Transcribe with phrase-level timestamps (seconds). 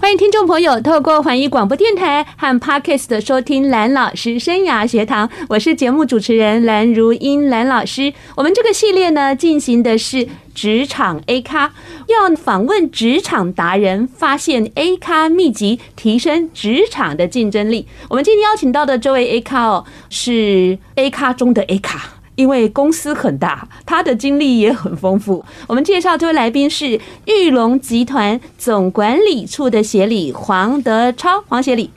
[0.00, 8.12] 欢迎听众朋友透过环宇广播电台和 Podcast 的收听蓝老师生涯学堂，我是节目主持人蓝如英蓝老师。
[8.36, 11.72] 我们这个系列呢，进行的是职场 A 咖，
[12.06, 17.86] 要访问职场达人，发现 A 咖秘籍，提升职场的竞争力。
[18.08, 22.00] 我们今天邀请到的这位 A 咖哦，是 A 咖中的 A 咖。
[22.38, 25.44] 因为公司很大，他的经历也很丰富。
[25.66, 31.90] 我们介绍这位来宾是玉龙集团总管理处的协理黄德超，黄协理。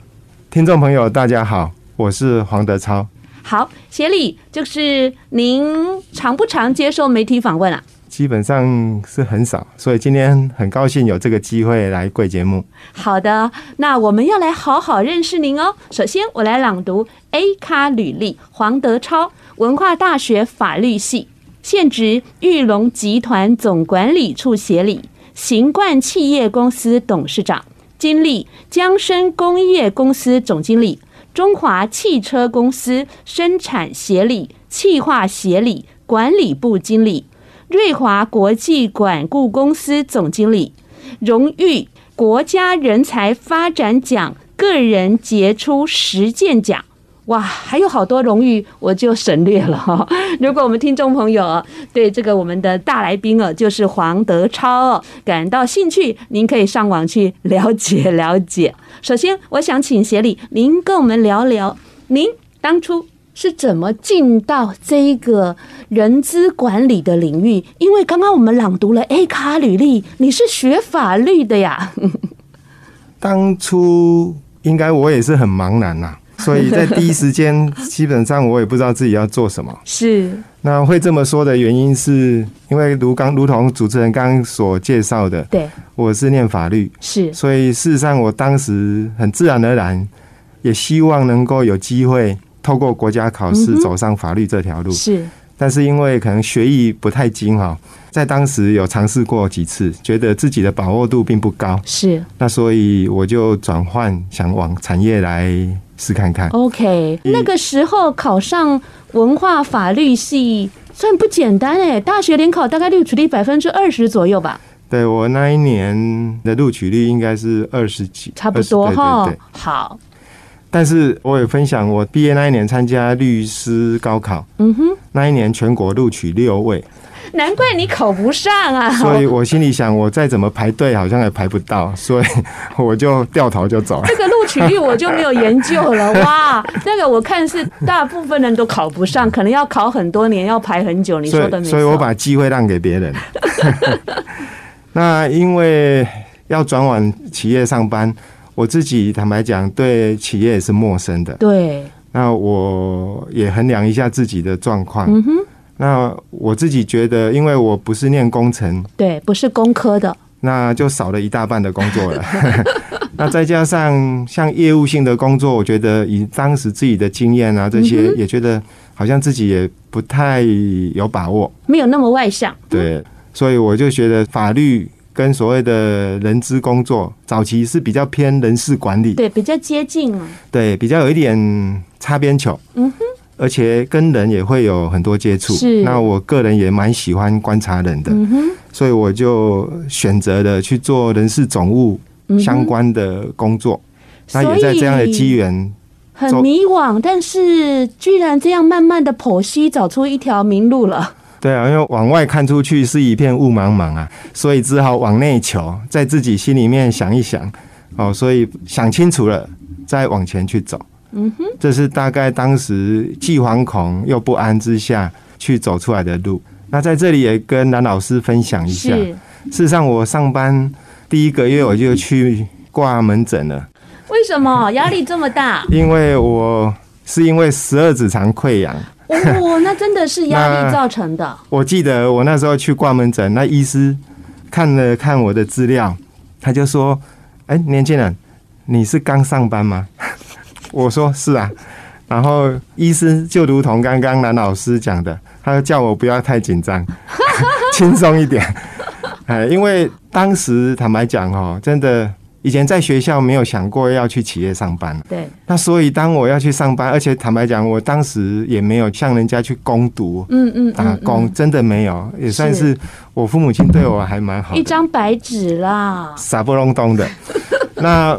[0.50, 3.06] 听众朋友，大家好，我是黄德超。
[3.44, 5.64] 好，协理，就是您
[6.12, 7.80] 常不常接受媒体访问啊？
[8.12, 12.62] 基本上是很少，所以今天很高兴有这个机会来贵节目。
[12.92, 15.74] 好的，那我们要来好好认识您哦。
[15.90, 19.32] 首先，我来朗读 A 咖履历：黄德超。
[19.56, 21.28] 文化大学法律系，
[21.62, 25.00] 现职裕隆集团总管理处协理，
[25.32, 27.64] 行冠企业公司董事长，
[27.98, 30.98] 经历江生工业公司总经理、
[31.32, 37.24] 中华汽车公司生产协理、企划协理、管理部经理，
[37.72, 40.74] 瑞华国际管顾公司总经理，
[41.20, 46.84] 荣誉国家人才发展奖个人杰出实践奖。
[47.26, 50.06] 哇，还有好多荣誉，我就省略了哈。
[50.38, 51.64] 如果我们听众朋友
[51.94, 58.74] 对这个我们的大来宾哦，就是黄德超感到兴趣，您可以上网去了解了解。
[59.00, 61.74] 首先，我想请协理您跟我们聊聊，
[62.08, 62.28] 您
[62.60, 65.56] 当初是怎么进到这一个
[65.88, 67.64] 人资管理的领域？
[67.78, 71.92] 因为刚刚我们朗读了 A 卡履历，你是学法律的呀。
[73.18, 76.16] 当初应该我也是很茫然呐。
[76.38, 79.72] 所以在第一时间，基本上我也不知道自己要做什么。
[79.84, 90.08] 是，那会这么说的原因，是因为如刚如同主持人刚刚所介绍的，对，我是念法律，是，所以事实上我当时很自然而然，
[90.62, 94.90] 也希望能够有机会透过国家考试走上法律这条路。
[94.92, 95.26] 是，
[95.58, 97.76] 但是因为可能学艺不太精哈，
[98.10, 101.80] 在当时有尝试过几次，觉得自己的把握度并不高。
[101.84, 105.50] 是，那所以我就转换，想往产业来。
[105.98, 107.20] 试看看，OK。
[107.22, 108.80] 那个时候考上
[109.12, 114.60] 文化法律系算不简单哎，大学联考大概录取率百分之二十左右吧。
[114.90, 119.32] 对，我那一年的录取率应该是二十几，差不多哈。
[119.52, 119.96] 好，
[120.72, 126.82] 但是我也分享，我毕业那一年参加律师高考，嗯哼，那一年全国录取六位。
[127.34, 128.90] 难怪你考不上啊！
[128.90, 132.24] 所以我心里想，我再怎么排队，好像也排不到，所以
[132.76, 134.06] 我就掉头就走了。
[134.06, 136.12] 这个录取率我就没有研究了。
[136.24, 141.20] 哇，那个我看是大部分人都考不上，可能要考很多年，要排很久。
[141.20, 141.70] 你说的没错。
[141.70, 143.14] 所以我把机会让给别人。
[144.92, 146.06] 那因为
[146.48, 148.12] 要转往企业上班，
[148.54, 151.34] 我自己坦白讲，对企业也是陌生的。
[151.34, 151.82] 对。
[152.12, 155.06] 那我也衡量一下自己的状况。
[155.08, 155.32] 嗯哼。
[155.78, 162.22] 那我自己觉得，因为我不是念工程，对，不是工科的，那就少了一大半的工作了。
[163.16, 168.62] 那再加上像业务性的工作，我觉得以当时自己的经验啊，这些也觉得
[168.94, 170.42] 好像自己也不太
[170.94, 172.54] 有把握，没有那么外向。
[172.68, 173.02] 对，
[173.32, 182.58] 所以我就觉得法律跟所谓的人资工作，早期是比较偏人事管理，对，比较接近啊，对，比较有一点擦边球。
[182.74, 183.04] 嗯哼。
[183.38, 185.82] 而且跟人也会有很多接触，是。
[185.82, 188.50] 那我个人也蛮喜欢观察人的，嗯哼。
[188.72, 191.98] 所以我就选择了去做人事总务
[192.38, 193.80] 相关的工作。
[194.32, 195.72] 那也在这样的机缘，
[196.12, 201.14] 很迷惘，但是居然这样慢慢的剖析，找出一条明路了。
[201.42, 207.50] 对啊，因为往外看出去是一片雾茫茫啊，所以只好往内求，在自己心里面想一想，
[207.96, 209.44] 哦，所以想清楚了，
[209.84, 210.80] 再往前去走。
[211.10, 216.40] 嗯哼，这是大概当时既惶恐又不安之下去走出来的路。
[216.70, 218.94] 那在这里也跟蓝老师分享一下。
[219.50, 220.72] 事实上，我上班
[221.08, 223.68] 第一个月我就去挂门诊了。
[224.08, 225.64] 为什么压力这么大？
[225.70, 226.72] 因为我
[227.04, 228.72] 是因为十二指肠溃疡。
[229.12, 231.38] 哦， 那真的是压力造成的。
[231.48, 233.96] 我记得我那时候去挂门诊，那医师
[234.50, 235.96] 看了看我的资料，
[236.40, 236.98] 他就说
[237.46, 238.16] ：“哎，年轻人，
[238.66, 239.86] 你是刚上班吗？”
[240.72, 241.50] 我说是啊，
[242.08, 246.84] 然后医师就如同刚刚蓝老师讲的，他就叫我不要太紧张，
[247.74, 248.42] 轻松一点。
[249.26, 252.10] 哎，因为当时坦白讲哦，真的
[252.42, 255.28] 以前在学校没有想过要去企业上班，对。
[255.46, 262.76] 那所以当我要去上班，而且坦白讲，我当时也没有向人家去攻读，嗯嗯，打工真的没有，也算是
[263.14, 267.08] 我父母亲对我还蛮好的，一张白纸啦，傻不隆咚的。
[267.76, 268.18] 那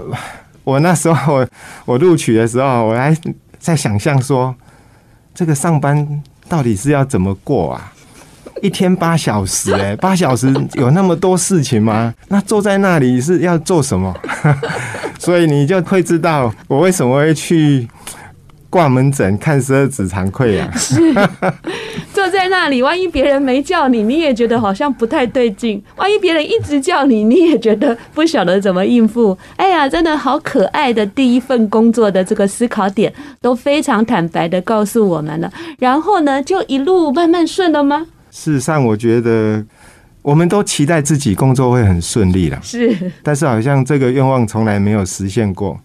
[0.64, 1.48] 我那时候我
[1.86, 3.16] 我录取的时候，我还
[3.60, 4.56] 在想象说，
[5.36, 7.93] 这个上班到底是要怎么过啊？
[8.62, 12.14] 一天八小时，哎，八小时有那么多事情吗？
[12.30, 14.14] 那坐在那里是要做什么？
[15.20, 17.88] 所以你就会知道我为什么会去
[18.70, 20.78] 挂门诊看十二指肠溃疡。
[20.78, 20.96] 是
[22.14, 29.38] 坐在那里，万一别人没叫你，你也觉得好像不太对劲；万一别人一直叫你，你也觉得不晓得怎么应付。
[29.56, 33.12] 哎呀，真的好可爱的第一份工作的这个思考点，
[33.42, 35.52] 都非常坦白的告诉我们了。
[35.80, 38.06] 然后呢，就一路慢慢顺了吗？
[38.36, 39.64] 事实上，我觉得
[40.24, 43.12] 我们都期待自己工作会很顺利了，是。
[43.22, 45.80] 但是好像这个愿望从来没有实现过，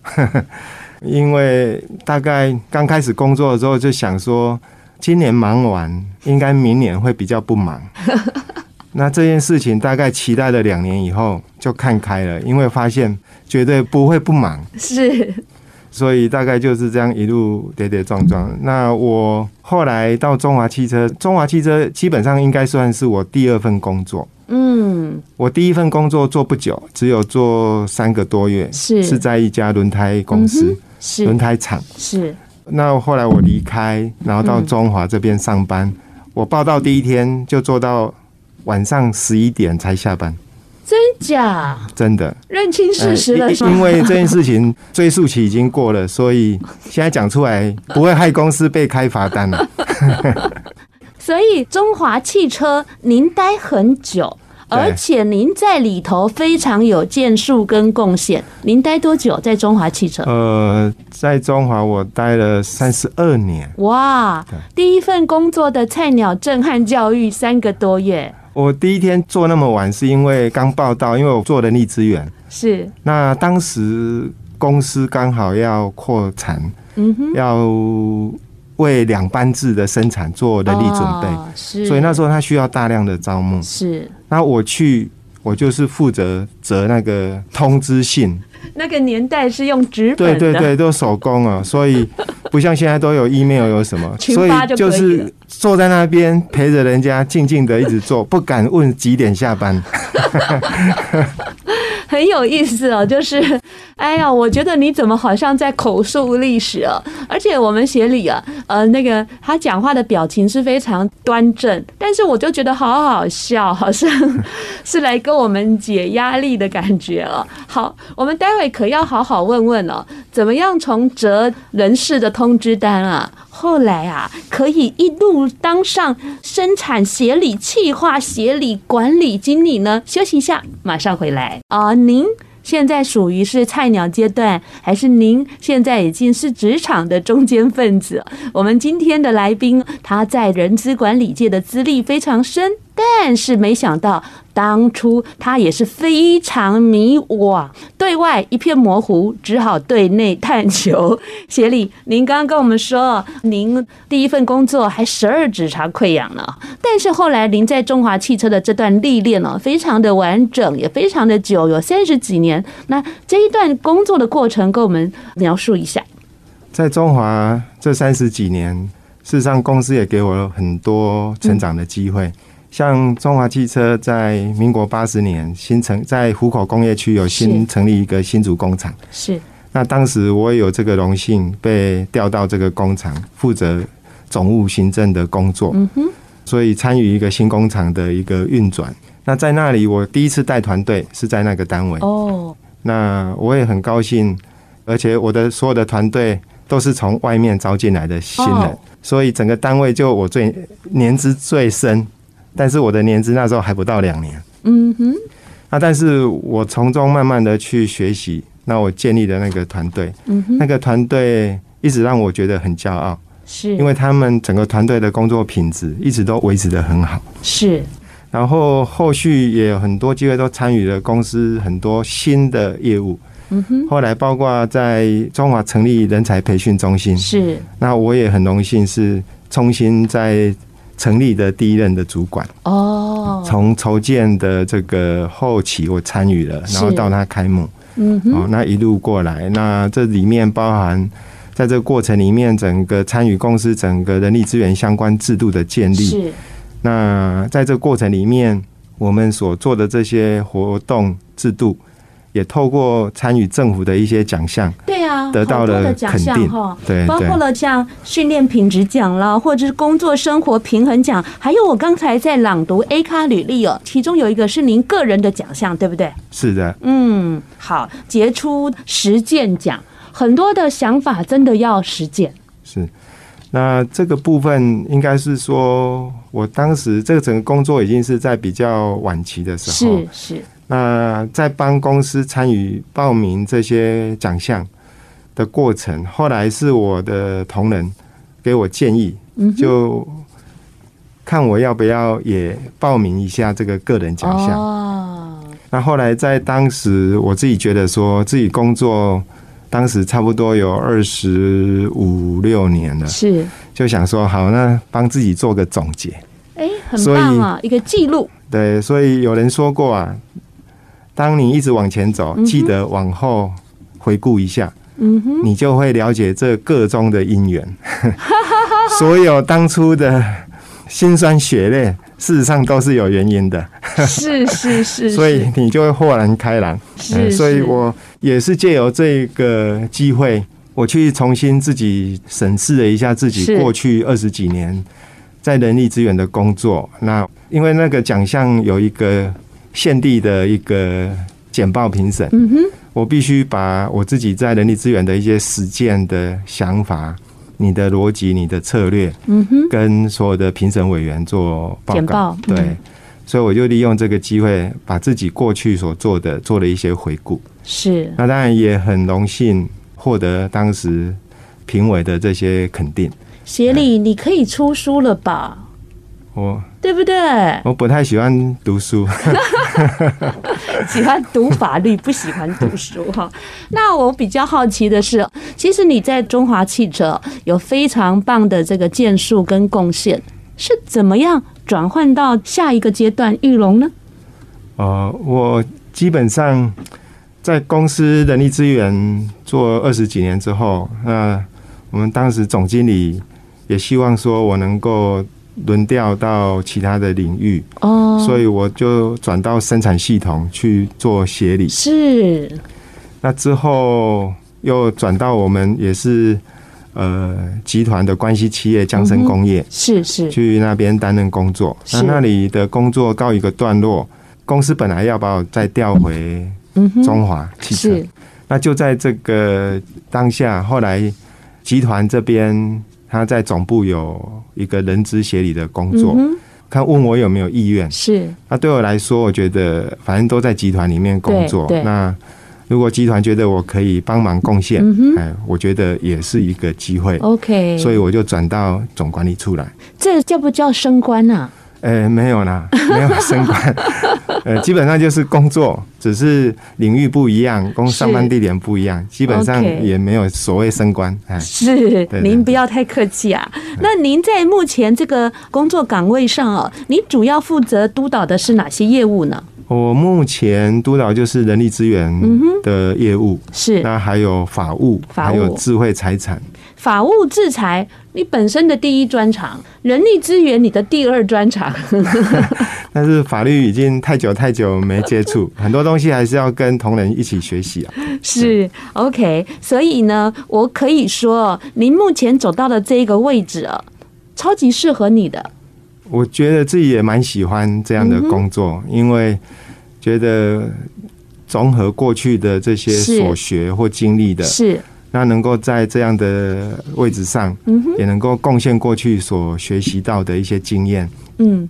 [1.04, 4.58] 因为大概刚开始工作的时候就想说，
[4.98, 7.82] 今年忙完，应该明年会比较不忙。
[8.92, 13.16] 那这件事情大概期待了两年以后就看开了，因为发现
[13.46, 14.64] 绝对不会不忙。
[14.78, 15.34] 是。
[15.90, 18.56] 所以大概就是这样一路跌跌撞撞。
[18.62, 24.26] 那我后来到中华汽车，中华汽车基本上应该算是我第二份工作。
[24.48, 31.82] 嗯，我第一份工作做不久，只有做三个多月，是是在一家轮胎公司，是轮胎厂。
[31.96, 32.34] 是。
[32.64, 35.92] 那后来我离开，然后到中华这边上班。
[36.34, 38.12] 我报到第一天就做到
[38.64, 40.34] 晚上十一点才下班。
[40.88, 41.76] 真假？
[41.94, 43.52] 真的，认清事实了。
[43.52, 46.58] 因为这件事情 追诉期已经过了，所以
[46.88, 49.68] 现在讲出来不会害公司被开罚单了。
[51.20, 54.38] 所以中华汽车您待很久，
[54.70, 58.42] 而且您在里头非常有建树跟贡献。
[58.62, 60.22] 您待多久在中华汽车？
[60.22, 63.70] 呃，在中华我待了三十二年。
[63.76, 64.42] 哇，
[64.74, 68.34] 第一份工作的菜鸟震撼教育三个多月。
[68.58, 72.28] 我第一天做那么晚，是因为刚报道，因为我做人力资源。
[72.48, 72.90] 是。
[73.04, 74.28] 那当时
[74.58, 76.60] 公司刚好要扩产，
[76.96, 77.64] 嗯哼，要
[78.78, 81.86] 为两班制的生产做人力准备，哦，是。
[81.86, 83.62] 所以那时候他需要大量的招募。
[83.62, 84.10] 是。
[84.28, 85.08] 那我去，
[85.44, 88.40] 我就是负责折那个通知信。
[88.74, 92.04] 那个年代是用纸本的，对对对，都手工啊，所以
[92.52, 99.82] 不像现在都有 email 有什么，所以就是坐在那边陪着人家静静的一直做，不敢问几点下班。
[102.08, 103.60] 很有意思哦，就是，
[103.96, 106.96] 哎呀，我觉得你怎么好像在口述历史哦？
[107.28, 114.10] 而且我们协理啊，呃，那个他讲话的表情是非常端正，但是我就觉得好好笑，好像
[114.84, 117.46] 是来跟我们解压力的感觉哦。
[117.66, 120.02] 好，我们待会可要好好问问哦，
[120.32, 126.14] 怎么样从折人事的通知单啊，后来啊，可以一路当上
[126.44, 130.00] 生产协理、企划协理、管理经理呢？
[130.06, 131.92] 休息一下，马上回来啊。
[131.92, 132.24] 您
[132.62, 138.24] 现在属于是菜鸟阶段，还是您现在已经是职场的中坚分子？
[138.52, 142.70] 我们今天的来宾，他在人资管理界的资历非常深。
[142.94, 144.22] 但是没想到，
[144.58, 151.16] 当初他也是非常迷惘，对外一片模糊，只好对内探求。
[151.46, 156.44] 协理，您刚刚跟我们说，您第一份工作还十二指肠溃疡呢，
[156.82, 162.64] 但是后来您在中华汽车的这段历练呢，非常的完整，也非常的久，有三十几年。
[162.88, 166.02] 那这一段工作的过程，跟我们描述一下。
[166.72, 168.74] 在中华这三十几年，
[169.22, 172.32] 事实上公司也给我了很多成长的机会。
[172.70, 179.40] 像中华汽车在民国八十年新成在湖口工业区有新成立一个新竹工厂，是。
[179.72, 183.82] 那当时我也有这个荣幸被调到这个工厂负责
[184.30, 186.04] 总务行政的工作，嗯哼。
[186.44, 188.94] 所以参与一个新工厂的一个运转。
[189.24, 192.56] 那在那里我第一次带团队是在那个单位哦。
[192.82, 194.38] 那我也很高兴，
[194.84, 200.54] 而且我的所有的团队都是从外面招进来的新人，所以整个单位就我最
[200.90, 202.06] 年资最深。
[202.58, 205.14] 但是我的年资那时候还不到两年，嗯哼，
[205.70, 213.76] 那但是我从中慢慢的去学习，那我建立的那个团队，嗯哼，那个团队一直让我觉得很骄傲，是。
[213.76, 217.80] 因为他们整个团队的工作品质一直都维持的很好，是，
[218.32, 223.16] 然后后续也有很多机会都参与了公司很多新的业务，
[223.50, 230.52] 嗯哼，后来包括在中华成立人才培训中心，是，那我也很荣幸是重新在。
[230.98, 232.46] 成立的第一任的主管。
[232.64, 241.08] 哦，从筹建的这个后期我参与了，然后到他开幕，嗯哼，哦，那一路过来，那这里面包含
[241.54, 246.04] 在这个过程里面，整个参与公司整个人力资源相关制度的建立。
[246.04, 246.32] 是。
[246.82, 248.62] 那在这个过程里面，
[248.98, 251.76] 我们所做的这些活动制度，
[252.38, 266.12] 也透过参与政府的一些奖项，对啊，得到了奖项哈，对，包括了像训练品质奖啦，或者是工作生活平衡奖，还有我刚才在朗读 A 咖履历哦，其中有一个是您个人的奖项，对不对？
[266.30, 272.88] 是的，嗯，好，杰出实践奖，很多的想法真的要实践，是。
[273.50, 280.44] 那这个部分应该是说，我当时这个整个工作已经是在比较晚期的时候，是是。
[280.68, 284.64] 那在帮公司参与报名这些奖项
[285.34, 287.92] 的过程，后来是我的同仁
[288.42, 289.16] 给我建议，
[289.56, 290.06] 就
[291.24, 294.58] 看我要不要也报名一下这个个人奖项。
[294.58, 295.44] 哦。
[295.70, 299.22] 那后来在当时，我自己觉得说自己工作。
[299.70, 303.44] 当时差不多有二十五六年了，是
[303.74, 306.08] 就想说好，那帮自己做个总结，
[306.54, 308.30] 哎，很棒啊，一个记录。
[308.50, 310.16] 对，所以有人说过啊，
[311.18, 313.50] 当你一直往前走，记得往后
[313.98, 317.76] 回顾一下，嗯哼，你就会了解这个中的因缘，
[319.00, 320.24] 所有当初的
[320.86, 323.66] 辛酸血泪，事实上都是有原因的。
[324.06, 326.78] 是是 是，所以你就会豁然开朗。
[326.96, 330.40] 是，所以我也是借由这个机会，
[330.72, 334.84] 我去重新自己审视了一下自己过去二十几年
[335.42, 336.88] 在人力资源的工作。
[337.00, 339.34] 那因为那个奖项有一个
[339.72, 341.10] 现地的一个
[341.50, 342.56] 简报评审，嗯哼，
[342.92, 347.14] 我必须把我自己在人力资源的一些实践的想法、
[347.56, 352.76] 你的逻辑、你的策略，嗯哼，跟所有的评审委员做报告，对。
[353.26, 357.38] 所以我就利用这个机会，把自己过去所做的做了一些回顾。
[357.62, 361.14] 是，那当然也很荣幸获得当时
[361.66, 363.10] 评委的这些肯定。
[363.44, 365.58] 协理，你可以出书了吧？
[366.32, 367.14] 我对不对？
[367.64, 369.06] 我不太喜欢读书，
[370.88, 373.30] 喜欢读法律，不喜欢读书哈。
[373.70, 380.20] 那我比较好奇的是，其实你在中华汽车有非常棒的这个建树跟贡献，
[380.56, 381.42] 是怎么样？
[381.66, 383.90] 转换到下一个阶段，玉龙呢？
[384.76, 386.72] 呃，我基本上
[387.42, 391.44] 在公司人力资源做二十几年之后，那
[391.90, 393.20] 我们当时总经理
[393.66, 395.24] 也希望说我能够
[395.66, 401.68] 轮调到其他的领域哦，所以我就转到生产系统去做协理。
[401.68, 402.50] 是，
[403.20, 406.38] 那之后又转到我们也是。
[406.94, 410.28] 呃，集团的关系企业江森工业、嗯、是是。
[410.30, 414.08] 去那边担任工作，那那里的工作告一个段落，
[414.44, 416.44] 公司本来要把我再调回
[417.04, 418.08] 中华汽车，嗯、
[418.48, 421.12] 那就在这个当下，后来
[421.62, 424.20] 集团这边他在总部有
[424.54, 426.16] 一个人资协理的工作，
[426.68, 432.14] 他、嗯、问我有没有意愿，是那对我来说，我觉得反正都在集团里面工作，那。
[432.70, 434.84] 如果集团觉得我可以帮忙贡献，
[435.16, 437.16] 哎，我觉得也是一个机会。
[437.16, 439.66] OK，所以我就转到总管理处来。
[439.98, 441.50] 这叫不叫升官啊？
[441.80, 443.74] 呃，没有啦， 没有升官。
[444.44, 451.16] 呃，基本上就是工作，只是领域不一样，工上班地点不一样，基本上也没有所谓升官。
[451.26, 453.50] 哎，是，您不要太客气啊。
[453.80, 459.42] 那您在目前这个工作岗位上哦，您主要负责督导的是哪些业务呢？
[459.66, 462.10] 我目前督导就是人力资源
[462.62, 466.40] 的业务，嗯、是那还有法务，法务还有智慧财产。
[466.76, 467.86] 法务智财，
[468.18, 471.72] 你本身的第一专长，人力资源你的第二专长。
[472.92, 477.94] 但是法律已经太久太久没接触，很多东西还是要跟同仁一起学习啊。
[478.20, 483.84] 是 OK，所以呢，我可以说，您目前走到的这一个位置啊，
[484.34, 485.52] 超级适合你的。
[486.10, 489.38] 我觉得自己也蛮喜欢这样的工作，因为
[490.00, 490.68] 觉得
[491.46, 494.80] 综合过去的这些所学或经历的，是
[495.10, 497.56] 那能够在这样的位置上，
[497.98, 501.08] 也能够贡献过去所学习到的一些经验。
[501.38, 501.68] 嗯，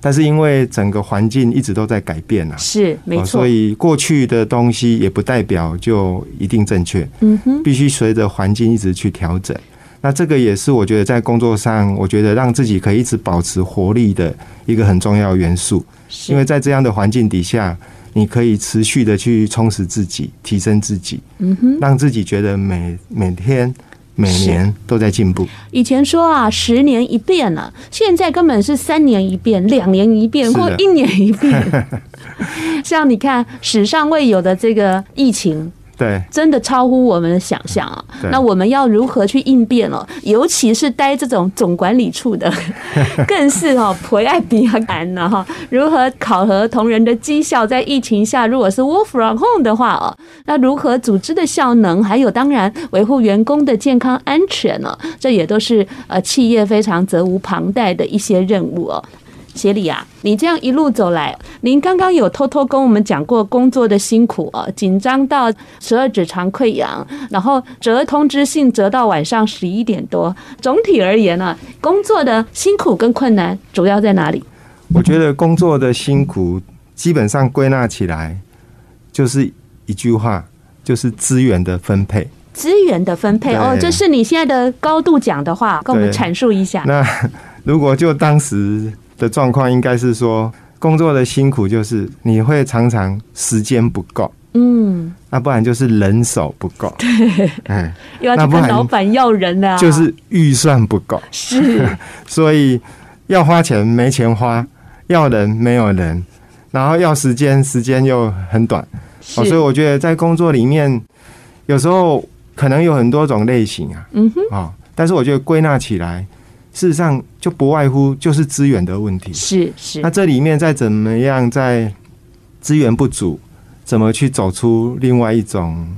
[0.00, 7.08] 但是因为整个环境一直都在改变啊，是没错，所以过去的东西也不代表就一定正确。
[7.20, 9.56] 嗯哼，必须随着环境一直去调整。
[10.02, 14.32] 那这个也是我觉得在工作上，我觉得让自己可以一直保持活力的
[14.64, 15.84] 一个很重要元素。
[16.28, 17.76] 因为在这样的环境底下，
[18.16, 23.72] 你可以持续的去充实自己、提升自己，嗯哼，让自己觉得每每天、
[24.14, 25.46] 每年都在进步。
[25.70, 31.86] 以前说啊，十年一变了，现在根本是三年一变、两年一变或一年一变。
[32.82, 35.70] 像你看史上未有的这个疫情。
[35.96, 38.04] 对，真的超乎我们的想象啊！
[38.30, 40.06] 那我们要如何去应变哦？
[40.22, 42.52] 尤其是待这种总管理处的，
[43.26, 45.44] 更是哦，颇爱比较难呢哈。
[45.70, 47.66] 如何考核同仁的绩效？
[47.66, 52.02] 在疫情下，如果是 work from home 的话哦，那如何组织的效能？
[52.02, 54.96] 还有当然维护员工的健康安全呢？
[55.18, 59.02] 这也都是呃企业非常责无旁贷的一些任务哦。
[59.56, 70.34] 协理啊，你这样一路走来，您刚刚有偷偷跟我们讲过工作的辛苦啊，紧张到十二指肠溃疡，然后折通知信折到晚上十一点多。
[70.60, 74.44] 总体而言呢，工作的辛苦跟困难主要在哪里？
[74.94, 76.60] 我觉得工作的辛苦
[76.94, 78.38] 基本上归纳起来
[79.10, 79.50] 就是
[79.86, 80.44] 一句话，
[80.84, 82.28] 就是资源的分配。
[82.52, 86.84] 资源的分配哦，这是你现在的高度讲的话，跟我们阐述一下。
[86.86, 87.04] 那
[87.64, 88.92] 如果就当时。
[89.18, 101.88] 的状况应该是说，工作的辛苦就是你会常常时间不够，嗯，那不然就是人手不够， 对，嗯，又要去跟老板要人啊，就是预算不够，是，
[102.28, 102.80] 所以
[103.26, 104.64] 要花钱没钱花，
[105.06, 106.22] 要人没有人，
[106.70, 108.86] 然后要时间时间又很短，
[109.36, 111.00] 哦，所以我觉得在工作里面，
[111.66, 112.22] 有时候
[112.54, 116.24] 可能有很多种类型啊，嗯哼，哦，但是我觉得归纳起来。
[116.76, 119.32] 事实上，就不外乎就是资源的问题。
[119.32, 120.00] 是是。
[120.02, 121.90] 那这里面再怎么样，在
[122.60, 123.40] 资源不足，
[123.82, 125.96] 怎么去走出另外一种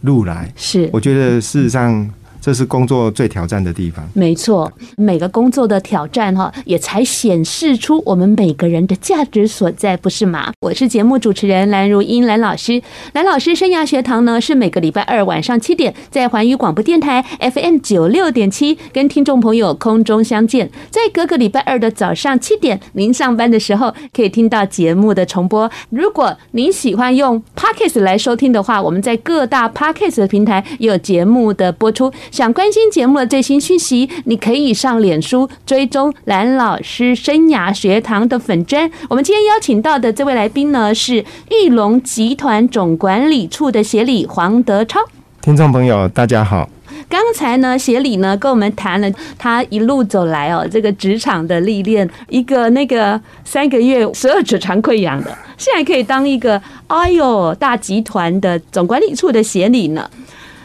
[0.00, 0.50] 路来？
[0.56, 0.88] 是。
[0.90, 2.10] 我觉得事实上。
[2.40, 4.08] 这是工作最挑战的地方。
[4.14, 10.52] 没错，每个工作的挑战哈，也才显示出我们每个人的价值所在，不是吗？
[10.60, 12.82] 我是节目主持人蓝如英，蓝老师。
[13.12, 20.70] 蓝老师生涯学堂呢，是每个礼拜二晚上七点，在环宇广播电台 FM 九六点七，跟听众朋友空中相见。
[20.90, 25.70] 在各个礼拜二的早上七点，您上班的时候可以听到节目的重播。
[25.90, 32.10] 如果您喜欢用 Podcast 来收听的话，我们在各大 Podcast 的平台有节目的播出。
[32.30, 38.88] 想关心节目的最新讯息，你可以上脸书追踪蓝老师生涯学堂的粉砖。
[39.08, 45.00] 我们今天邀请到的这位来宾呢，是玉龙集团总管理处的协理黄德超。
[45.42, 46.68] 听众朋友，大家好。
[47.08, 60.08] 刚才呢，协理呢跟我们谈了他一路走来哦，这个职场的历练，一个那个三个月十二指肠溃疡的，现在可以当一个哎呦大集团的总管理处的协理呢。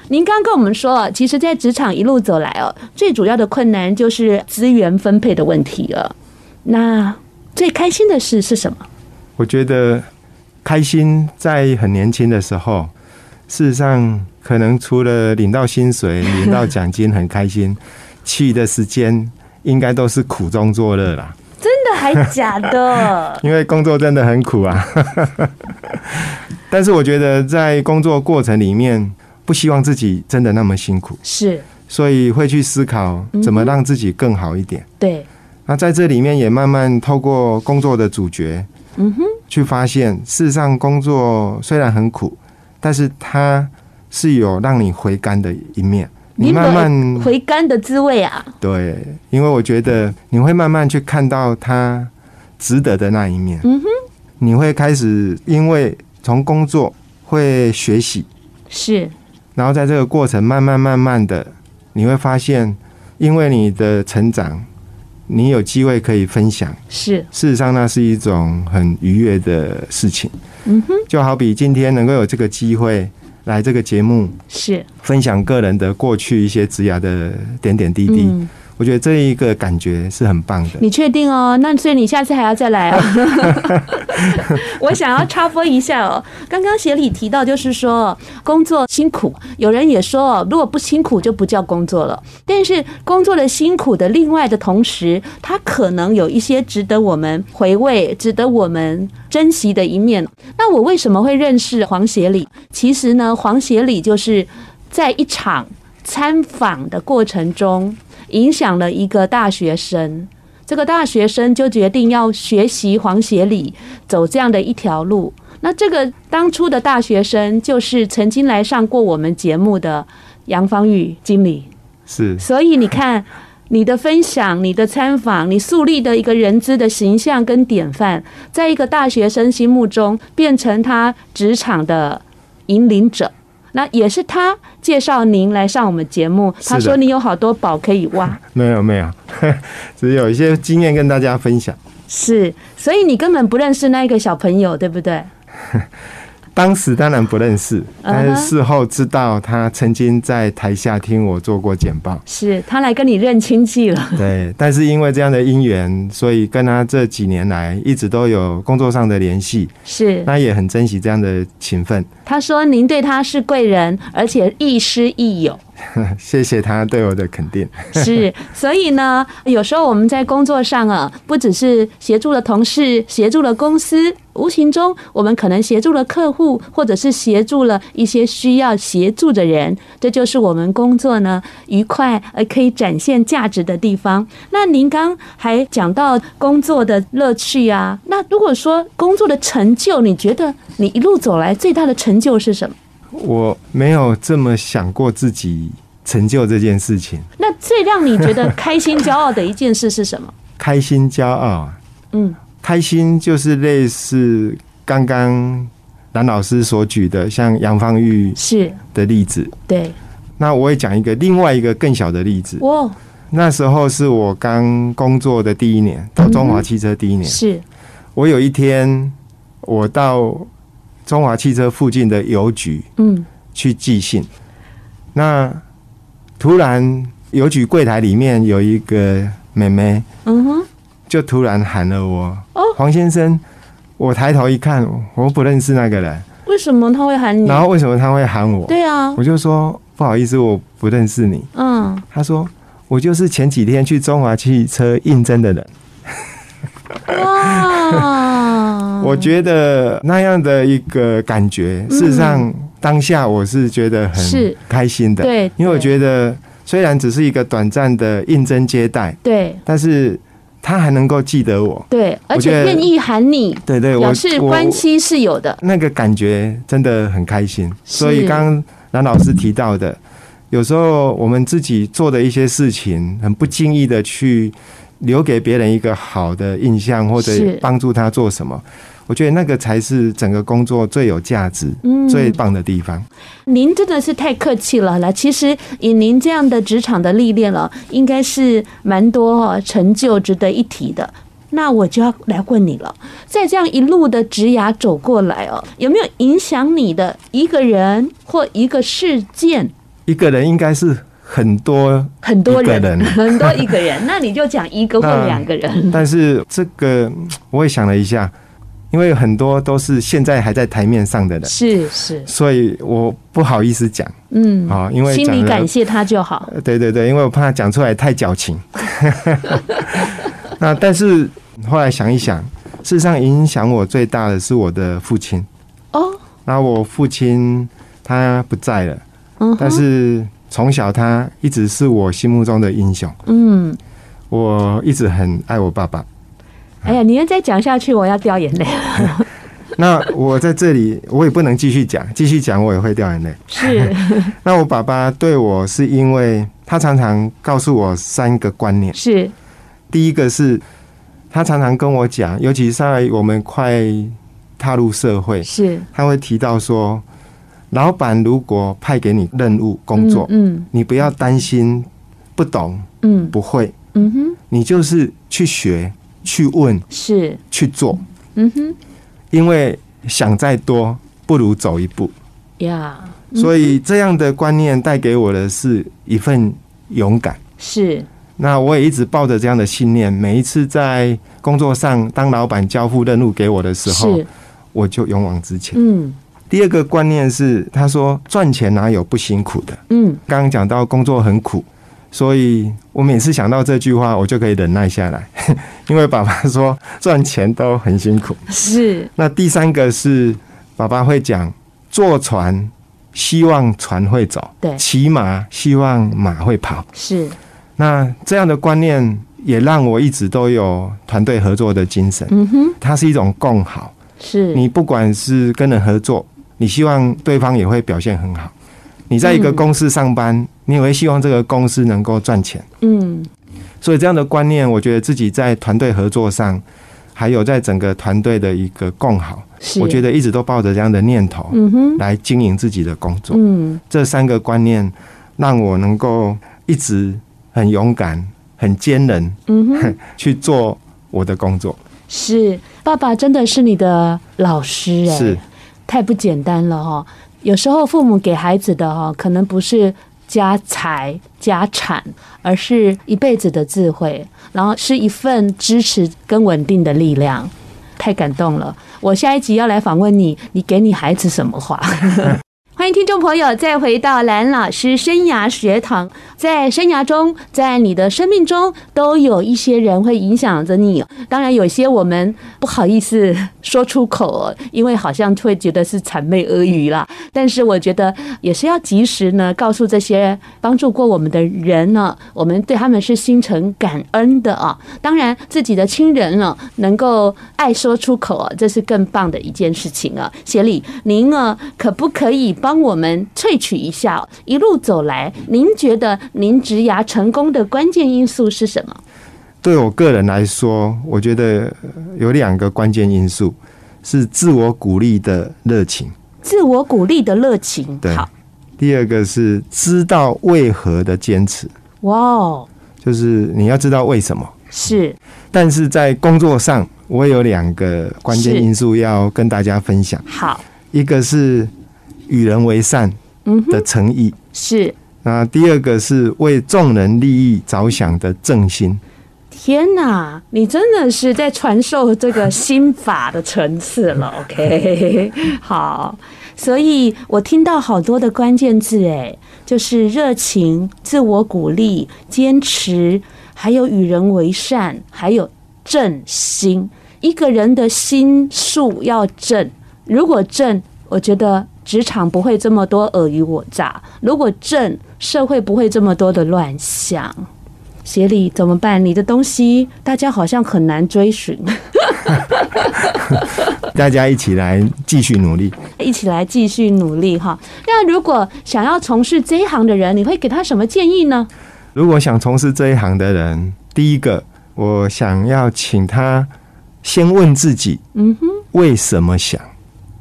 [0.09, 6.15] 您刚刚跟我们说，其实，在职场一路走来哦，最主要的困难就是资源分配的问题了。
[6.63, 7.13] 那
[7.55, 8.77] 最开心的事是什么？
[9.35, 10.01] 我觉得
[10.63, 12.87] 开心在很年轻的时候，
[13.47, 17.75] 事实上可能除了领到薪水、领到奖金很开心，
[18.23, 19.31] 其余的时间
[19.63, 21.35] 应该都是苦中作乐啦。
[21.59, 23.39] 真的还假的？
[23.41, 24.85] 因为工作真的很苦啊。
[26.69, 29.11] 但是我觉得在工作过程里面。
[29.45, 34.84] 不希望自己真的那么辛苦，是，所以会去思考怎么让自己更好一点。
[34.97, 35.23] 对，
[35.67, 38.65] 那在这里面也慢慢透过工作的主角，
[38.97, 42.36] 嗯哼，去发现，事实上工作虽然很苦，
[42.79, 43.67] 但是它
[44.10, 46.10] 是有让你回甘的一面。
[46.38, 48.97] 你慢慢回甘的滋味啊，对，
[49.29, 52.05] 因为我觉得你会慢慢去看到它
[52.60, 53.60] 值得的那一面。
[53.63, 53.86] 嗯哼，
[54.39, 58.25] 你会开始因为从工作会学习，
[58.67, 59.10] 是。
[59.55, 61.47] 然后在这个过程，慢慢慢慢的，
[61.93, 62.75] 你会发现，
[63.17, 64.63] 因为你的成长，
[65.27, 66.75] 你有机会可以分享。
[66.89, 70.29] 是，事实上，那是一种很愉悦的事情。
[70.65, 73.09] 嗯哼，就好比今天能够有这个机会
[73.45, 78.27] 来这个节目，是分享个人的过去一些职涯的点点滴滴。
[78.27, 80.71] 嗯我觉得这一个感觉是很棒的。
[80.81, 81.55] 你确定哦？
[81.61, 82.99] 那所以你下次还要再来哦。
[84.81, 86.21] 我想要插播一下哦。
[86.49, 92.21] 刚刚协理提到，就是说工作辛苦，有人也说，如果不辛苦就不叫工作了。
[92.45, 100.27] 但是工作的辛苦的另外的同时，它可能有一些值得我们回味、值得我们珍惜的一面。
[100.57, 102.45] 那我为什么会认识黄协理？
[102.71, 104.45] 其实呢，黄协理就是
[104.89, 105.65] 在一场
[106.03, 107.95] 参访的过程中。
[108.29, 110.27] 影响了一个大学生，
[110.65, 113.73] 这个大学生就决定要学习黄协礼
[114.07, 115.33] 走这样的一条路。
[115.61, 120.05] 那这个当初的大学生就是曾经来上过我们节目的
[120.45, 121.63] 杨芳玉经理。
[122.05, 123.25] 是，所以你看，
[123.69, 132.21] 你的分享、你的参访、你树立的一个人资的形象跟典范，在一个大学生心目中变成他职场的
[132.67, 133.31] 引领者。
[133.75, 138.39] 那也是他介绍您来上我们节目，他说你有好多宝可以挖。
[138.53, 139.11] 没 有没有，
[139.99, 141.75] 只有一些经验跟大家分享。
[142.07, 145.21] 是，所以你根本不认识那个小朋友，对不对？
[146.55, 154.09] 当时当然不认识，但是事后知道他曾经在台下听我做过简报，是他来跟你认亲戚了。
[154.17, 162.03] 对，但是因为这样的因缘，所以跟他这几年来一直都有工作上的联系，是，那也很珍惜这样的情分。
[162.23, 165.59] 他说您对他是贵人，而且亦师亦友。
[166.17, 167.67] 谢谢他对我的肯定。
[167.93, 179.75] 是，所以呢，有时候我们在工作上啊，不只是协助了同事，协助了公司，无形中我们可能协助了客户，或者是协助了一些需要协助的人。
[179.99, 184.25] 这就是我们工作呢愉快而可以展现价值的地方。
[184.51, 192.75] 那您刚还讲到工作的乐趣啊，那如果说工作的成就，你觉得你一路走来最大的成就是什么？
[193.11, 195.71] 我没有这么想过自己
[196.03, 197.19] 成就这件事情。
[197.37, 200.33] 那最让你觉得开心、骄傲的一件事是什么？
[200.57, 201.69] 开心、骄傲，
[202.11, 205.67] 嗯，开心就是类似刚刚
[206.13, 209.49] 蓝老师所举的，像杨芳玉是的例子。
[209.67, 209.91] 对，
[210.37, 212.57] 那我也讲一个另外一个更小的例子。
[212.61, 212.89] 哦，
[213.31, 217.25] 那时候是我刚工作的第一年，到中华汽车第一年。
[217.25, 217.59] 是，
[218.13, 219.11] 我有一天
[219.61, 220.35] 我到。
[221.05, 224.25] 中华汽车附近的邮局，嗯，去寄信。
[225.13, 225.51] 那
[226.39, 230.65] 突然邮局柜台里面有一个妹妹，嗯哼，
[231.07, 233.39] 就突然喊了我，哦，黄先生。
[233.97, 236.21] 我抬头一看，我不认识那个人。
[236.47, 237.47] 为什么他会喊你？
[237.47, 238.67] 然后为什么他会喊我？
[238.67, 241.41] 对啊，我就说不好意思，我不认识你。
[241.53, 242.45] 嗯，他说
[242.89, 245.65] 我就是前几天去中华汽车应征的人。
[247.07, 248.34] 哇！
[249.05, 255.23] 我觉得那样的一个感觉，事实上当下我是觉得很开心的。
[255.23, 260.19] 对，因为我觉得虽然只是一个短暂的应征接待，对，但是
[260.61, 265.57] 他还能够记得我，对，而且愿意喊你，对对，表示关系是有的。
[265.61, 267.71] 那个感觉真的很开心。
[267.83, 269.95] 所以刚刚蓝老师提到的，
[270.49, 274.51] 有时候我们自己做的一些事情，很不经意的去。
[274.99, 278.59] 留给别人一个好的印象，或者帮助他做什么，
[279.07, 281.67] 我觉得那个才是整个工作最有价值、
[282.09, 283.03] 最棒的地方。
[283.45, 285.11] 您真的是太客气了啦！
[285.11, 291.07] 其实以您这样的职场的历练了，应该是蛮多成就值得一提的。
[291.51, 292.93] 那我就要来问你了，
[293.25, 299.69] 在这样一路的职涯走过来哦，有没有影响你的一个人或一个事件？
[300.05, 300.97] 一个人应该是。
[301.27, 305.89] 很多很多人， 很多一个人，那你就讲一个或两个人。
[305.91, 307.11] 但是这个
[307.49, 308.31] 我也想了一下，
[308.95, 316.49] 因为很多都是现在还在台面上的人，是是，所以我不好意思讲，嗯，啊，因为心里感谢他就好。
[316.63, 318.58] 对对对，因为我怕讲出来太矫情。
[320.60, 321.29] 那但是
[321.67, 322.39] 后来想一想，
[322.84, 325.45] 事实上影响我最大的是我的父亲。
[325.91, 326.01] 哦，
[326.45, 327.67] 那我父亲
[328.01, 328.97] 他不在了，
[329.39, 330.25] 嗯，但是。
[330.47, 333.12] 从小他一直是我心目中的英雄。
[333.25, 333.75] 嗯，
[334.29, 336.05] 我一直很爱我爸爸。
[336.85, 339.25] 哎呀，你要再讲下去，我要掉眼泪了。
[339.77, 343.33] 那我在这里，我也不能继续讲，继续讲我也会掉眼泪。
[343.47, 343.93] 是。
[344.43, 348.93] 那我爸爸对我是因为他常常告诉我三个观念。
[348.93, 349.29] 是。
[349.91, 350.59] 第一个是，
[351.29, 353.83] 他常常跟我讲，尤其是在我们快
[354.57, 357.01] 踏入社会，是他会提到说。
[357.71, 361.83] 老板如果派给你任务工作，嗯，嗯，你不要担心
[362.33, 365.91] 不懂，嗯，不会，嗯哼，你就是去学、
[366.25, 367.38] 去问、是。
[367.49, 367.97] 去做，
[368.33, 368.75] 嗯哼，
[369.29, 372.11] 因为想再多不如走一步，
[372.57, 372.99] 呀，
[373.33, 376.53] 所以这样的观念带给我的是一份
[376.89, 378.03] 勇敢，是。
[378.38, 384.19] 那我也一直抱着这样的信念，每一次在工作上，当老板交付任务给我的时候，
[384.73, 386.13] 我就勇往直前，嗯。
[386.47, 389.75] 第二个观念是，他说赚钱哪有不辛苦的？
[389.89, 391.63] 嗯，刚刚讲到工作很苦，
[392.15, 395.28] 所以我每次想到这句话，我就可以忍耐下来，
[395.89, 398.34] 因为爸爸说赚钱都很辛苦。
[398.47, 399.06] 是。
[399.15, 400.34] 那第三个是，
[400.78, 401.51] 爸爸会讲
[401.89, 402.71] 坐船
[403.12, 406.86] 希望船会走，对，骑马希望马会跑。
[406.93, 407.28] 是。
[407.75, 412.25] 那这样的观念也让我一直都有团队合作的精神。
[412.32, 413.93] 嗯哼，它是一种共好。
[414.17, 414.56] 是。
[414.56, 416.25] 你不管是跟人合作。
[416.58, 418.49] 你希望对方也会表现很好。
[419.07, 422.63] 你在一个公司上班，嗯、你也会希望这个公司能够赚钱。
[422.81, 423.23] 嗯，
[423.79, 426.61] 所以这样的观念，我觉得自己在团队合作上，
[427.13, 429.41] 还有在整个团队的一个共好，
[429.79, 433.35] 我觉得一直都抱着这样的念头，嗯哼，来经营自己的工作。
[433.39, 434.91] 嗯，这三个观念
[435.37, 437.13] 让我能够一直
[437.51, 438.25] 很勇敢、
[438.57, 440.77] 很坚韧，嗯哼， 去做
[441.11, 441.77] 我的工作。
[442.07, 445.37] 是，爸爸真的是你的老师哎，是，
[445.87, 447.05] 太不简单了哈。
[447.45, 449.93] 有时候父母给孩子的哈，可能不是
[450.27, 452.03] 家财家产，
[452.41, 457.47] 而是一辈子的智慧，然后是一份支持跟稳定的力量。
[457.99, 458.75] 太感动了！
[458.99, 461.79] 我下一集要来访问你，你给你孩子什么话？
[462.85, 466.07] 欢迎听众朋友再回到蓝老师生涯学堂。
[466.37, 471.03] 在生涯中，在你的生命中，都有一些人会影响着你。
[471.27, 477.07] 当然，有些我们不好意思说出口，因为好像会觉得是谄媚阿谀啦。
[477.33, 484.77] 但是，我觉得也是要及时呢，告诉这些帮助过我们的人呢，我们对他们是心存感恩的啊。
[485.01, 490.31] 当然，自己的亲人呢，能够爱说出口，这是更棒的一件事情啊。
[490.43, 496.19] 协理，您呢，可不可以帮我们萃取一下，一路走来，您觉得？
[496.33, 498.95] 您植牙成功的关键因素是什么？
[499.61, 501.73] 对我个人来说，我觉得
[502.19, 503.53] 有两个关键因素
[504.03, 506.11] 是自我鼓励的热情。
[506.41, 508.15] 自我鼓励的热情，对。
[508.15, 508.29] 好。
[508.77, 511.67] 第二个是知道为何的坚持。
[512.01, 512.67] 哇哦，
[513.03, 514.47] 就是你要知道为什么。
[514.69, 515.15] 是。
[515.49, 520.21] 但是在工作上，我有两个关键因素要跟大家分享。
[520.27, 520.59] 好，
[520.91, 521.67] 一个是
[522.27, 523.11] 与人为善
[523.69, 524.33] 的诚意。
[524.53, 524.93] 是。
[525.23, 528.99] 那第二个是为众人利益着想的正心。
[529.49, 534.31] 天哪，你真的是在传授这个心法的层次了。
[534.45, 536.15] OK，好，
[536.55, 539.35] 所以我听到好多的关键字，哎，
[539.65, 543.19] 就是热情、自我鼓励、坚持，
[543.55, 545.49] 还有与人为善，还有
[545.83, 546.88] 正心。
[547.21, 549.71] 一个人的心术要正，
[550.05, 553.85] 如果正，我觉得职场不会这么多尔虞我诈；
[554.19, 557.33] 如果正，社会不会这么多的乱象，
[558.03, 559.03] 协理怎么办？
[559.05, 561.57] 你的东西大家好像很难追寻，
[563.93, 567.57] 大家一起来继续努力，一起来继续努力哈。
[567.85, 571.47] 那如果想要从事这一行的人，你会给他什么建议呢？
[571.93, 574.43] 如果想从事这一行的人，第一个，
[574.73, 576.47] 我想要请他
[577.03, 579.61] 先问自己，嗯哼，为什么想？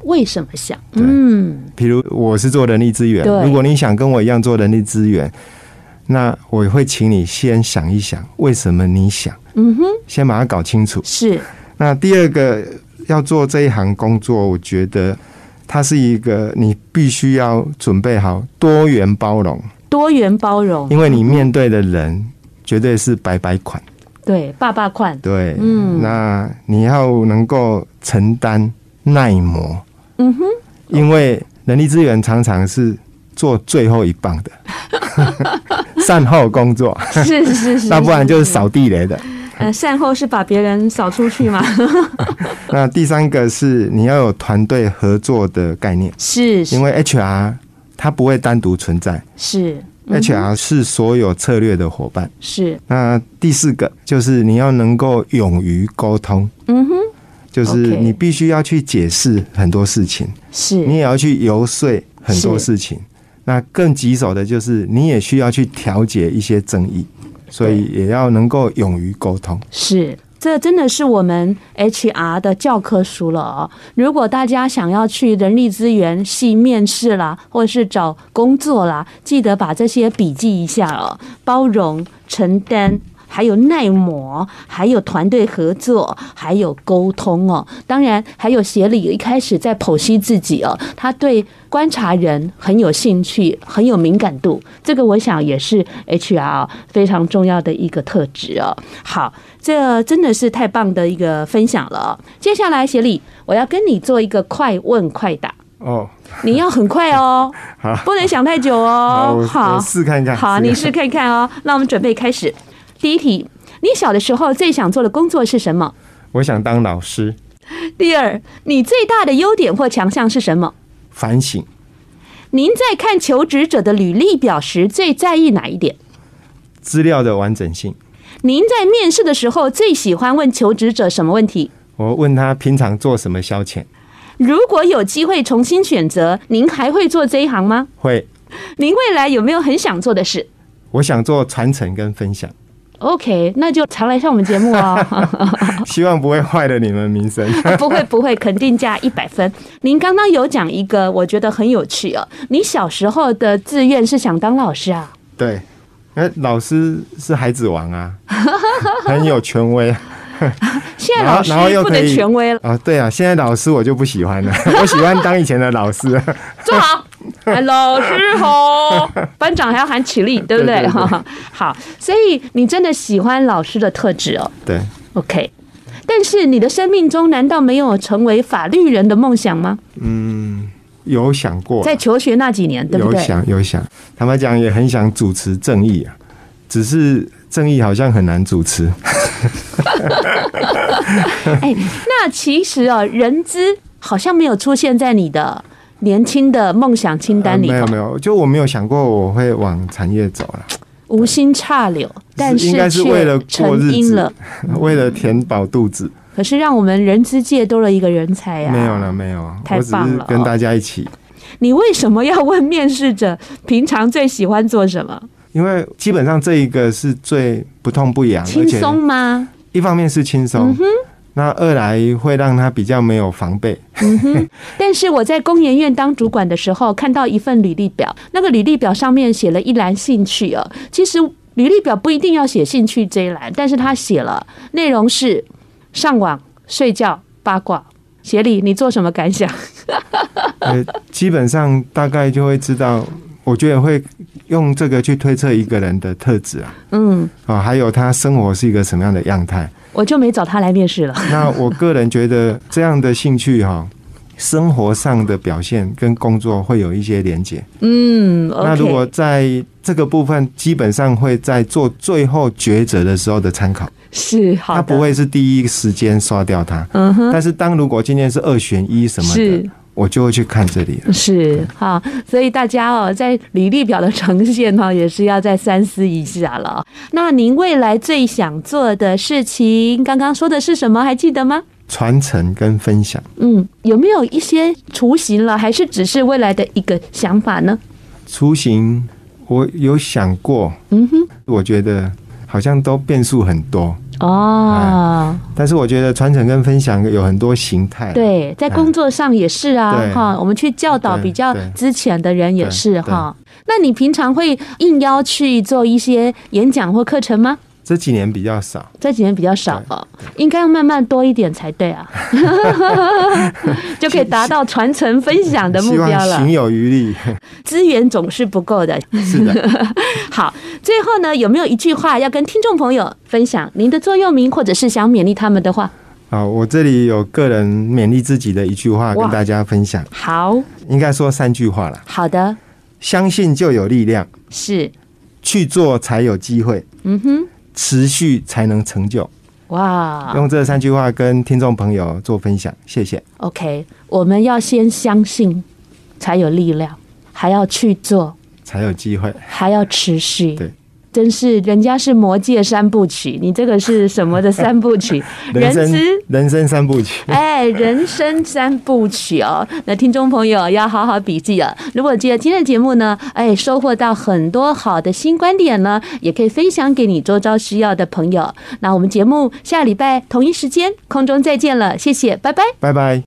[0.04, 0.78] 为什么想？
[0.92, 5.30] 嗯，比如我是做人力资源，如果你想跟我一样做人力资源，
[6.06, 9.34] 那我会请你先想一想，为什么你想？
[9.54, 11.00] 嗯哼，先把它搞清楚。
[11.04, 11.40] 是。
[11.76, 12.62] 那第二个
[13.08, 15.16] 要做这一行工作，我觉得
[15.66, 22.24] 它是一个你必须要准备好多元包容，多元包容，因为你面对的人
[22.64, 23.82] 绝对是白白款，
[24.24, 29.76] 对，爸爸款，对，嗯，那你要能够承担耐磨。
[30.18, 30.44] 嗯哼，
[30.88, 32.96] 因为人力资源常常是
[33.34, 34.50] 做最后一棒的，
[36.06, 39.18] 善后工作是是是，那不然就是扫地雷的。
[39.56, 41.64] 呃，善后是把别人扫出去吗？
[42.70, 47.54] 那第三个是你要有团队合作的概念，是，是，因为 HR
[47.96, 52.76] 它不会单独存在，是、嗯、HR 是所有策略的伙伴，是。
[52.88, 56.94] 那第四个就是你要能够勇于沟通，嗯哼。
[57.54, 61.88] 就是你必须要去解释很多事情，是你也要去游说
[62.20, 62.98] 很多事情。
[63.44, 67.06] 那更棘手的就是你也需要去调解一些争议，
[67.48, 69.56] 所以也要能够勇于沟通。
[69.70, 73.70] 是，这真的是我们 HR 的教科书了哦。
[73.94, 81.16] 如果大家想要去人力资源系面试啦，或者是找工作啦，记得把这些笔记一下哦。
[81.44, 82.98] 包容、承担。
[83.28, 87.66] 还有耐磨，还有团队合作，还有沟通哦。
[87.86, 94.62] 当然，还有协理一开始在剖析自己哦，他对观察人很有兴趣，很有敏感度。
[94.82, 98.76] 这个我想也是 HR 非常重要的一个特质哦。
[99.02, 102.18] 好，这真的是太棒的一个分享了。
[102.38, 106.08] 接下来，协理，我要跟你做一个快问快答哦。
[106.42, 107.52] 你要很快哦，
[108.04, 109.44] 不能想太久哦。
[109.48, 110.36] 好，试看看。
[110.36, 111.48] 好，你试看看哦。
[111.64, 112.52] 那我们准备开始。
[113.00, 113.48] 第一题，
[113.80, 115.94] 你小的时候最想做的工作是什么？
[116.32, 117.34] 我想当老师。
[117.96, 120.74] 第二，你最大的优点或强项是什么？
[121.10, 121.64] 反省。
[122.50, 125.96] 您在看求职者的履历表时最在意哪一点？
[126.80, 127.94] 资料的完整性。
[128.42, 131.70] 您在面试的时候最喜欢问求职者什么问题？
[131.96, 133.84] 我问他平常做什么消遣。
[134.36, 137.88] 如果有机会重新选择，您还会做这一行吗？
[137.96, 138.26] 会。
[138.76, 140.48] 您未来有没有很想做的事？
[140.90, 142.50] 我想做传承跟分享。
[143.04, 144.98] OK，那就常来上我们节目哦。
[145.84, 147.46] 希望不会坏了你们名声。
[147.76, 149.52] 不会不会，肯定加一百分。
[149.82, 152.26] 您刚刚有讲一个，我觉得很有趣哦。
[152.48, 155.12] 你小时候的志愿是想当老师啊？
[155.36, 155.60] 对，
[156.14, 158.10] 哎，老师是孩子王啊，
[159.04, 159.94] 很有权威。
[160.96, 162.78] 现在老师不能权威了啊！
[162.82, 166.20] 对啊，现在老师我就不喜欢了，我喜欢当以前的老师。
[166.64, 167.03] 坐好，
[167.64, 170.86] 老师好， 班长还要喊起立， 对不对？
[170.88, 174.50] 好，所以你真的喜欢老师的特质哦。
[174.64, 174.80] 对
[175.14, 175.50] ，OK。
[176.06, 179.78] 但是你的生命中难道没有成为法律人的梦想吗？
[180.00, 180.68] 嗯，
[181.04, 183.20] 有想过，在求学那几年，对不对？
[183.20, 183.82] 有想，有想。
[184.16, 186.14] 坦白讲，也很想主持正义啊，
[186.68, 188.92] 只是正义好像很难主持。
[191.62, 191.74] 哎，
[192.06, 195.64] 那其实哦，人资好像没有出现在你的
[196.04, 197.68] 年轻的梦想清单里。
[197.68, 197.74] 呃。
[197.74, 200.60] 没有没有，就我没有想过我会往产业走了。
[201.08, 204.32] 无心插柳，但是应该是为了过日子了，
[204.80, 206.10] 为了填饱肚子。
[206.34, 208.72] 可是让我们人资界多了一个人才呀！
[208.72, 210.24] 没有了，没有，太棒了！
[210.28, 211.08] 跟大家一起。
[211.60, 215.22] 你为什么要问面试者平常最喜欢做什么？
[215.52, 219.46] 因为基本上这一个是最不痛不痒，轻松吗？
[219.70, 220.74] 一方面是轻松。
[220.80, 220.86] 嗯
[221.34, 223.78] 那二来会让他比较没有防备。
[224.00, 224.48] 嗯哼。
[224.78, 230.70] 但是我在工研院当主管的时候，看到一份履历表，那个履历表上面写了一栏兴趣哦。
[230.90, 231.18] 其实
[231.54, 235.44] 履历表不一定要写兴趣这一栏，但是他写了内容是
[235.92, 237.84] 上网、睡觉、八卦。
[238.22, 239.46] 协理，你做什么感想？
[240.60, 243.06] 呃，基本上大概就会知道，
[243.44, 244.02] 我觉得会
[244.48, 246.74] 用这个去推测一个人的特质啊。
[246.90, 247.28] 嗯。
[247.46, 249.68] 啊，还有他生活是一个什么样的样态。
[249.92, 251.14] 我就没找他来面试了。
[251.30, 253.86] 那我个人觉得这样的兴趣哈，
[254.36, 257.64] 生活上的表现跟工作会有一些连结。
[257.80, 263.88] 嗯，okay、那如果在这个部分，基本上会在做最后抉择的时候的参考。
[264.10, 264.80] 是，好的。
[264.80, 266.84] 他不会是第一时间刷掉他。
[266.92, 267.30] 嗯哼。
[267.32, 269.70] 但是当如果今天是二选一什么的。
[269.94, 276.84] 我就会去看这里，是哈，所以大家哦，在履历表的呈现哈，也是要再三思一下了。
[277.12, 281.02] 那您未来最想做的事情，刚刚说的是什么？
[281.02, 281.62] 还记得吗？
[281.86, 283.22] 传承跟分享。
[283.36, 285.56] 嗯，有没有一些雏形了？
[285.56, 287.78] 还是只是未来的一个想法呢？
[288.26, 289.08] 雏形，
[289.46, 290.72] 我有想过。
[290.90, 292.10] 嗯哼，我觉得
[292.46, 293.94] 好像都变数很多。
[294.20, 298.12] 哦，但是我觉得传承跟分享有很多形态。
[298.12, 303.34] 对，在工作上也是啊，哈，我们去教导比较之前的人也是哈。
[303.66, 307.58] 那你平常会应邀去做一些演讲或课程吗？
[307.84, 312.10] 这几年比较少，这几年比较少哦，应该要慢慢多一点才对啊，
[314.00, 316.38] 就可以达到传承分享的目标了。
[316.38, 317.14] 行有余力，
[317.62, 318.98] 资源总是不够的。
[319.22, 319.70] 是的，
[320.32, 323.70] 好，最后呢，有没有一句话要跟听众朋友分享？
[323.74, 325.90] 您的座右铭，或者是想勉励他们的话？
[326.30, 330.02] 好，我这里有个人勉励自己的一句话跟大家分享。
[330.10, 332.00] 好，应该说三句话了。
[332.06, 332.56] 好的，
[332.98, 334.90] 相信就有力量，是
[335.42, 336.82] 去做才有机会。
[337.02, 337.46] 嗯哼。
[337.74, 339.28] 持续才能成就，
[339.68, 340.32] 哇！
[340.36, 343.22] 用这三句话跟听众朋友做分享，谢谢。
[343.38, 345.62] OK，我们要先相信，
[346.18, 346.96] 才有力量，
[347.32, 350.54] 还要去做，才有机会，还要持续。
[350.54, 350.72] 对。
[351.14, 355.22] 真是，人家是魔戒三部曲，你这个是什么的三部曲？
[355.54, 355.92] 人生
[356.26, 357.22] 人生三部曲。
[357.32, 361.76] 哎，人生三部曲哦，那听众朋友要好好笔记了。
[361.94, 368.52] 如果觉得今天的节目呢，哎，收获到很多好的新观点呢，也可以分享给你周遭需要的朋友。
[368.80, 373.24] 那我们节目下礼拜同一时间空中再见了，谢谢，拜拜，拜拜。